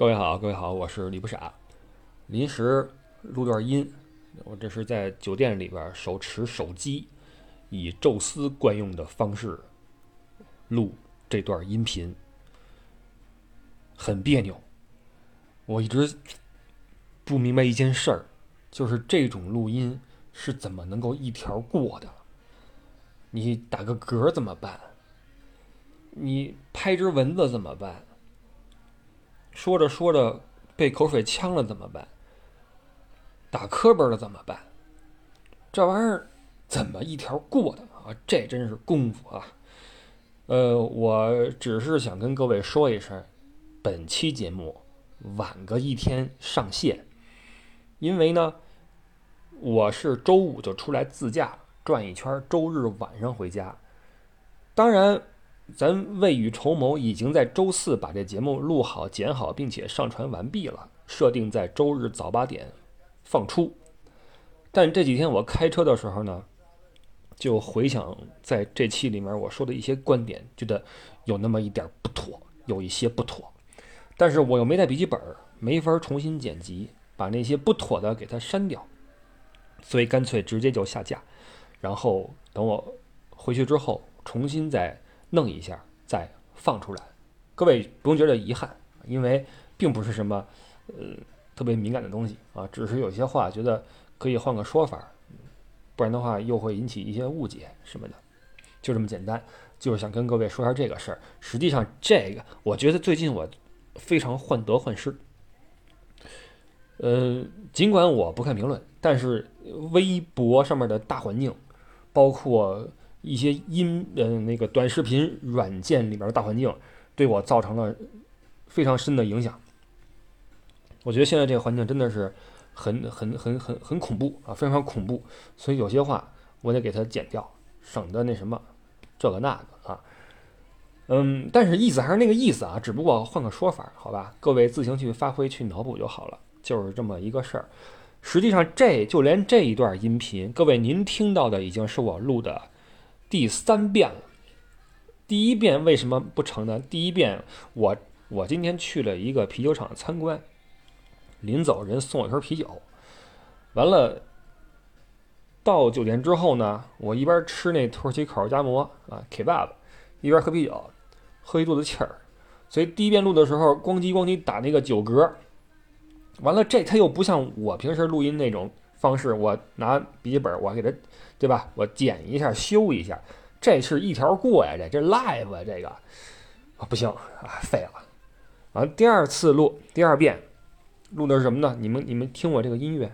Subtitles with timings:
[0.00, 1.52] 各位好，各位好，我是李不傻，
[2.28, 3.92] 临时录段音。
[4.44, 7.06] 我这是在酒店里边手持手机，
[7.68, 9.60] 以宙斯惯用的方式
[10.68, 10.94] 录
[11.28, 12.16] 这段音频，
[13.94, 14.58] 很别扭。
[15.66, 16.16] 我一直
[17.22, 18.24] 不明白一件事儿，
[18.70, 20.00] 就是这种录音
[20.32, 22.08] 是怎么能够一条过的？
[23.30, 24.80] 你打个嗝怎么办？
[26.12, 28.02] 你拍只蚊子怎么办？
[29.60, 30.40] 说着说着
[30.74, 32.08] 被口水呛了怎么办？
[33.50, 34.58] 打磕巴了怎么办？
[35.70, 36.30] 这玩意儿
[36.66, 38.16] 怎么一条过的啊？
[38.26, 39.46] 这真是功夫啊！
[40.46, 43.22] 呃，我只是想跟各位说一声，
[43.82, 44.80] 本期节目
[45.36, 47.04] 晚个一天上线，
[47.98, 48.54] 因为呢，
[49.60, 53.76] 我是周五就出来自驾转一圈，周日晚上回家。
[54.74, 55.20] 当然。
[55.76, 62.70] 咱未雨绸缪，已经在周四把这节目录好、剪好，并且上传完毕了，设定在周日早八点
[63.24, 63.72] 放出。
[64.70, 66.44] 但这几天我开车的时候呢，
[67.36, 70.84] 就回想在这期里面我说的一些观点，觉得
[71.24, 73.52] 有那么一点不妥，有一些不妥。
[74.16, 75.20] 但是我又没带笔记本，
[75.58, 78.86] 没法重新剪辑，把那些不妥的给它删掉，
[79.82, 81.22] 所以干脆直接就下架，
[81.80, 82.94] 然后等我
[83.30, 85.00] 回去之后重新再。
[85.30, 87.02] 弄一下再放出来，
[87.54, 88.68] 各位不用觉得遗憾，
[89.06, 90.44] 因为并不是什么
[90.88, 91.16] 呃
[91.54, 93.82] 特别敏感的东西啊，只是有些话觉得
[94.18, 95.08] 可以换个说法，
[95.94, 98.14] 不然的话又会引起一些误解什么的，
[98.82, 99.40] 就这么简单，
[99.78, 101.20] 就是想跟各位说一下这个事儿。
[101.38, 103.48] 实际上这个我觉得最近我
[103.94, 105.16] 非常患得患失，
[106.96, 109.48] 呃，尽管我不看评论，但是
[109.92, 111.54] 微博上面的大环境，
[112.12, 112.88] 包括。
[113.22, 116.74] 一些音呃那个短视频软件里边的大环境，
[117.14, 117.94] 对我造成了
[118.66, 119.58] 非常深的影响。
[121.02, 122.34] 我觉得现在这个环境真的是
[122.72, 125.22] 很很很很很恐怖啊，非常恐怖。
[125.56, 127.50] 所以有些话我得给它剪掉，
[127.80, 128.60] 省得那什么
[129.18, 130.00] 这个那个啊。
[131.08, 134.34] 嗯，但是意思还是那个意思啊，只不过换个说法，好吧？
[134.38, 137.68] 各位自行去发挥去脑补就好了，就是这么一个事儿。
[138.22, 142.62] 实际上，这就连这一段音频，各位您听到的已经是我录的。
[143.30, 144.22] 第三遍了，
[145.28, 146.82] 第一遍为什么不成呢？
[146.90, 147.96] 第一遍我
[148.28, 150.42] 我今天去了一个啤酒厂参观，
[151.40, 152.82] 临走人送我一瓶啤酒，
[153.74, 154.22] 完了
[155.62, 159.70] 到酒店之后呢，我一边吃那土耳其烤肉夹馍啊 kebab，
[160.20, 160.90] 一边喝啤酒，
[161.40, 162.18] 喝一肚子气儿，
[162.68, 165.30] 所以第一遍录的时候咣叽咣叽打那个酒嗝，
[166.40, 170.92] 完了这他又不像我平时录音那种方式，我拿笔记本我给它。
[171.40, 171.70] 对吧？
[171.74, 173.18] 我剪一下，修一下，
[173.62, 175.88] 这是一条过呀，这这 live 啊，这个
[176.76, 178.04] 啊不行啊，废了。
[178.72, 180.38] 完第二次录，第二遍
[181.12, 181.74] 录的是什么呢？
[181.80, 183.10] 你们你们听我这个音乐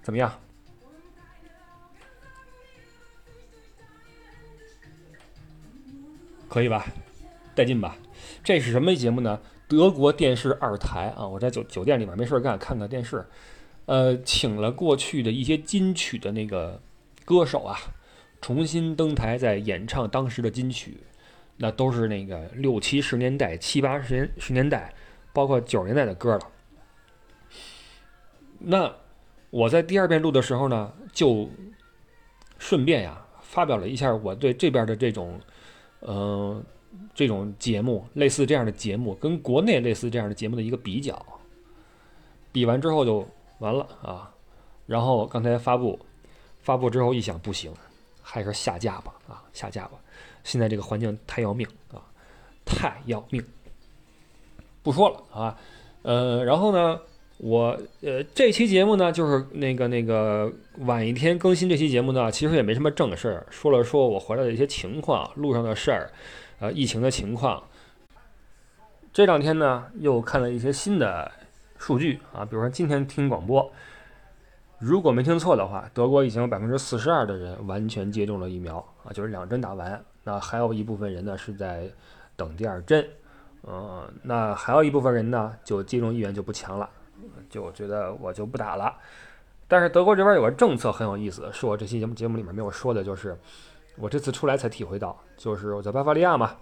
[0.00, 0.32] 怎么样？
[6.48, 6.86] 可以吧？
[7.52, 7.96] 带劲吧？
[8.44, 9.40] 这是什么节目呢？
[9.66, 13.26] 德国电视二台啊，我在酒酒店里面没事干，看看电视。
[13.86, 16.80] 呃，请了过去的一些金曲的那个。
[17.26, 17.78] 歌手啊，
[18.42, 20.98] 重新登台在演唱当时的金曲，
[21.56, 24.92] 那都是那个六七十年代、七八十年十年代，
[25.32, 26.40] 包括九十年代的歌了。
[28.58, 28.94] 那
[29.48, 31.48] 我在第二遍录的时候呢，就
[32.58, 35.40] 顺便呀发表了一下我对这边的这种，
[36.02, 36.62] 嗯，
[37.14, 41.24] 这种节目，类似这样的节目，跟国内类似这样的节目的一个比较。
[42.52, 43.26] 比完之后就
[43.58, 44.30] 完了啊，
[44.86, 45.98] 然后刚才发布。
[46.60, 47.70] 发布之后一想不行，
[48.22, 49.98] 还是下架吧啊，下架吧！
[50.44, 52.00] 现在这个环境太要命啊，
[52.64, 53.44] 太要命！
[54.82, 55.58] 不说了啊，
[56.00, 56.98] 呃，然后呢，
[57.36, 60.50] 我呃这期节目呢，就是那个那个
[60.86, 66.10] 晚一天更新这期节目呢，其实也没什么正事儿，说了说我回来的一些情况，路上的事儿，
[66.60, 67.62] 呃，疫情的情况。
[69.12, 71.30] 这两天呢，又看了一些新的
[71.84, 73.70] 数据啊，比如说今天听广播。
[74.78, 80.02] 如果没听错的话，德国已经有百分之四十二的人完全接种了疫苗啊，就是两针打完。
[80.22, 81.90] 那还有一部分人呢是在
[82.36, 83.06] 等第二针，
[83.64, 86.88] 嗯，那还有一部分人呢就接种意愿就不强了，
[87.50, 88.96] 就觉得我就不打了。
[89.68, 93.38] 但是德国这边有个政策很有意思，是我这期节目节目里面没有说的，就是
[93.98, 96.56] 我这次出来才体会到，就是我在巴伐利亚嘛，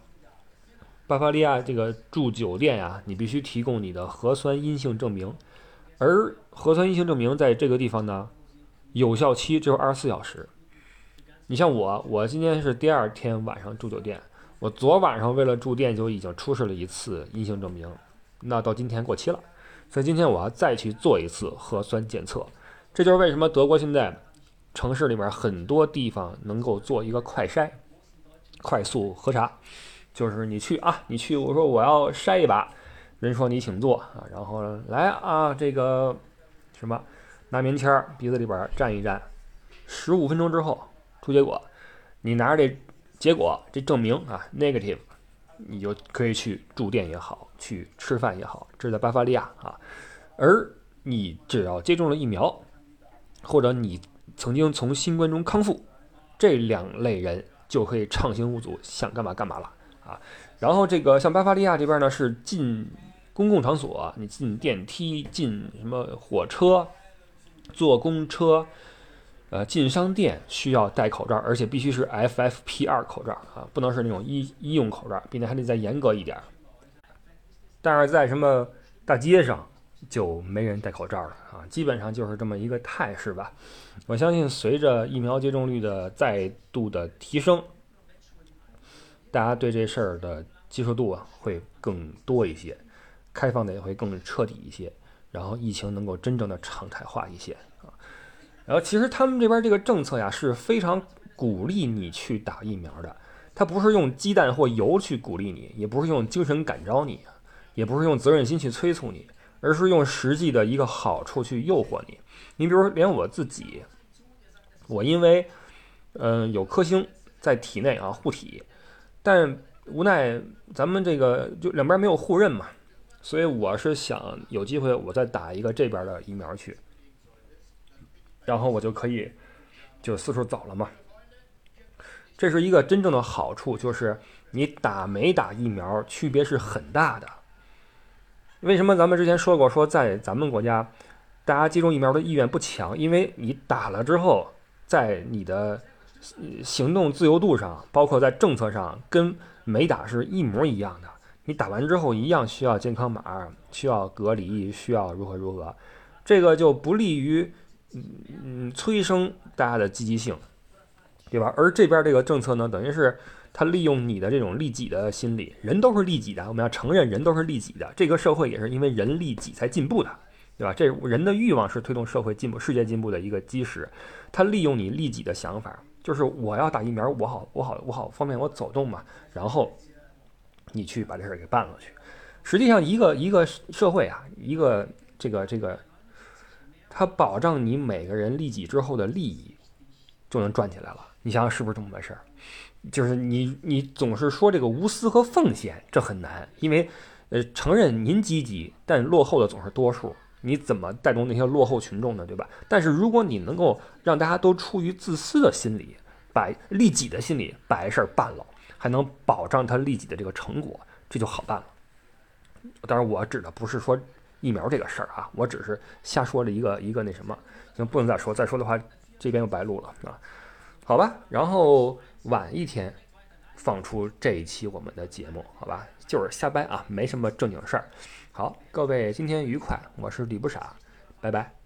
[1.12, 5.30] 巴伐利亚这个住酒店呀，你必须提供你的核酸阴性证明。
[5.98, 8.30] 而核酸阴性证明在这个地方呢，
[8.94, 10.48] 有效期只有二十四小时。
[11.48, 14.22] 你像我，我今天是第二天晚上住酒店，
[14.58, 17.86] 我昨晚上为了住店就已经出示了一次阴性证明，
[18.40, 19.38] 那到今天过期了，
[19.90, 22.46] 所以今天我要再去做一次核酸检测。
[22.94, 24.18] 这就是为什么德国现在
[24.72, 27.70] 城市里面很多地方能够做一个快筛、
[28.62, 29.58] 快速核查，
[30.12, 32.72] 就是你去啊，你去，我说我要筛一把，
[33.20, 36.16] 人说你请坐啊，然后来啊，这个
[36.78, 37.02] 什么
[37.48, 39.20] 拿棉签儿鼻子里边蘸一蘸，
[39.86, 40.82] 十五分钟之后
[41.22, 41.60] 出结果，
[42.20, 42.76] 你拿着这
[43.18, 44.98] 结果这证明啊，negative。
[45.64, 49.78] 你就可以去住店也好，去吃饭也好，这是在巴伐利亚啊。
[50.36, 50.68] 而
[51.04, 52.60] 你只要接种了疫苗，
[53.44, 54.00] 或者你
[54.36, 55.80] 曾经从新冠中康复，
[56.36, 59.70] 这两类人就可以畅行无阻，想干嘛干嘛了
[60.06, 60.20] 啊。
[60.58, 62.86] 然后这个像巴伐利亚这边呢，是进
[63.32, 66.86] 公共场所，你进电梯、进什么火车、
[67.72, 68.66] 坐公车。
[69.50, 76.34] 呃，进商店需要戴口罩，而且必须是 FFP2 口罩啊，不能是那种医医用口罩，并且还得再严格一点。
[77.82, 78.66] 但是在什么
[79.04, 79.62] 大街上
[80.08, 83.52] 就没人戴口罩了啊，基本上就是这么一个态势吧。
[84.06, 87.62] 我相信随着疫苗接种率的再度的提升，
[89.32, 92.76] 大家对这事儿的接受度啊会更多一些，
[93.32, 94.92] 开放的也会更彻底一些，
[95.30, 97.88] 然后疫情能够真正的常态化一些啊。
[98.66, 101.02] 然后其实他们这边这个政策呀是非常
[101.34, 103.16] 鼓励你去打疫苗的，
[103.54, 107.20] 他不是用鸡蛋或油去鼓励你，也不是用精神感召你，
[107.74, 109.26] 也不是用责任心去催促你，
[109.60, 112.18] 而是用实际的一个好处去诱惑你。
[112.56, 113.82] 你比如说，连我自己，
[114.86, 115.48] 我因为
[116.12, 117.06] 嗯有颗星
[117.40, 118.62] 在体内啊护体，
[119.22, 120.40] 但无奈
[120.74, 122.66] 咱们这个就两边没有互认嘛，
[123.20, 126.76] 所以我是想有机会我再打一个这边的疫苗去。
[128.44, 129.30] 然后我就可以
[130.02, 130.90] 就四处走了嘛。
[132.36, 134.18] 这是一个真正的好处，就是
[134.50, 137.28] 你打没打疫苗区别是很大的。
[138.60, 140.90] 为什么咱们之前说过，说在咱们国家，
[141.44, 144.50] 大家接种疫苗的意愿不强，因为你打了之后，
[144.86, 145.80] 在你的
[146.62, 151.08] 行动自由度上，包括在政策上，跟没打是一模一样的。
[151.44, 155.74] 你打完之后一样需要健康码，需要隔离，需要如何如何，
[156.24, 157.52] 这个就不利于。
[157.94, 158.02] 嗯
[158.42, 160.34] 嗯，催生大家的积极性，
[161.28, 161.52] 对吧？
[161.58, 163.14] 而这边这个政策呢，等于是
[163.52, 167.92] 他利用你的这种利己的心理，人都是利己的，我们要承认人都是利己的。
[167.94, 170.10] 这个社会也是因为人利己才进步的，
[170.56, 170.72] 对吧？
[170.72, 173.86] 这人的欲望是推动社会进步、世界进步的一个基石。
[174.32, 179.04] 他利用你利己的想法，就是我要打疫苗，我好我好我好方便我走动嘛。
[179.32, 179.72] 然后
[180.72, 181.92] 你去把这事儿给办了去。
[182.42, 184.88] 实际上，一个一个社会啊，一个
[185.18, 185.78] 这个这个。
[186.94, 189.56] 它保障你每个人利己之后的利益
[190.28, 192.20] 就能赚起来了，你想想是不是这么回事儿？
[192.92, 196.86] 就是你你总是说这个无私和奉献，这很难，因为
[197.30, 202.26] 呃承认您积极，但落后的总是多数，你怎么带动那些落后群众呢？
[202.26, 202.46] 对吧？
[202.68, 205.96] 但是如果你能够让大家都出于自私的心理，
[206.34, 208.44] 把利己的心理把事儿办了，
[208.76, 210.78] 还能保障他利己的这个成果，
[211.08, 211.64] 这就好办了。
[212.82, 213.98] 当然，我指的不是说。
[214.44, 217.38] 疫苗这个事儿啊，我只是瞎说了一个一个那什么，
[217.76, 218.76] 行，不能再说，再说的话，
[219.16, 220.18] 这边又白录了啊。
[220.84, 222.92] 好吧，然后晚一天
[223.54, 227.88] 放出这一期我们的节目，好吧，就是瞎掰啊，没什么正经事儿。
[228.34, 230.74] 好，各位今天愉快，我是李不傻，
[231.20, 231.61] 拜拜。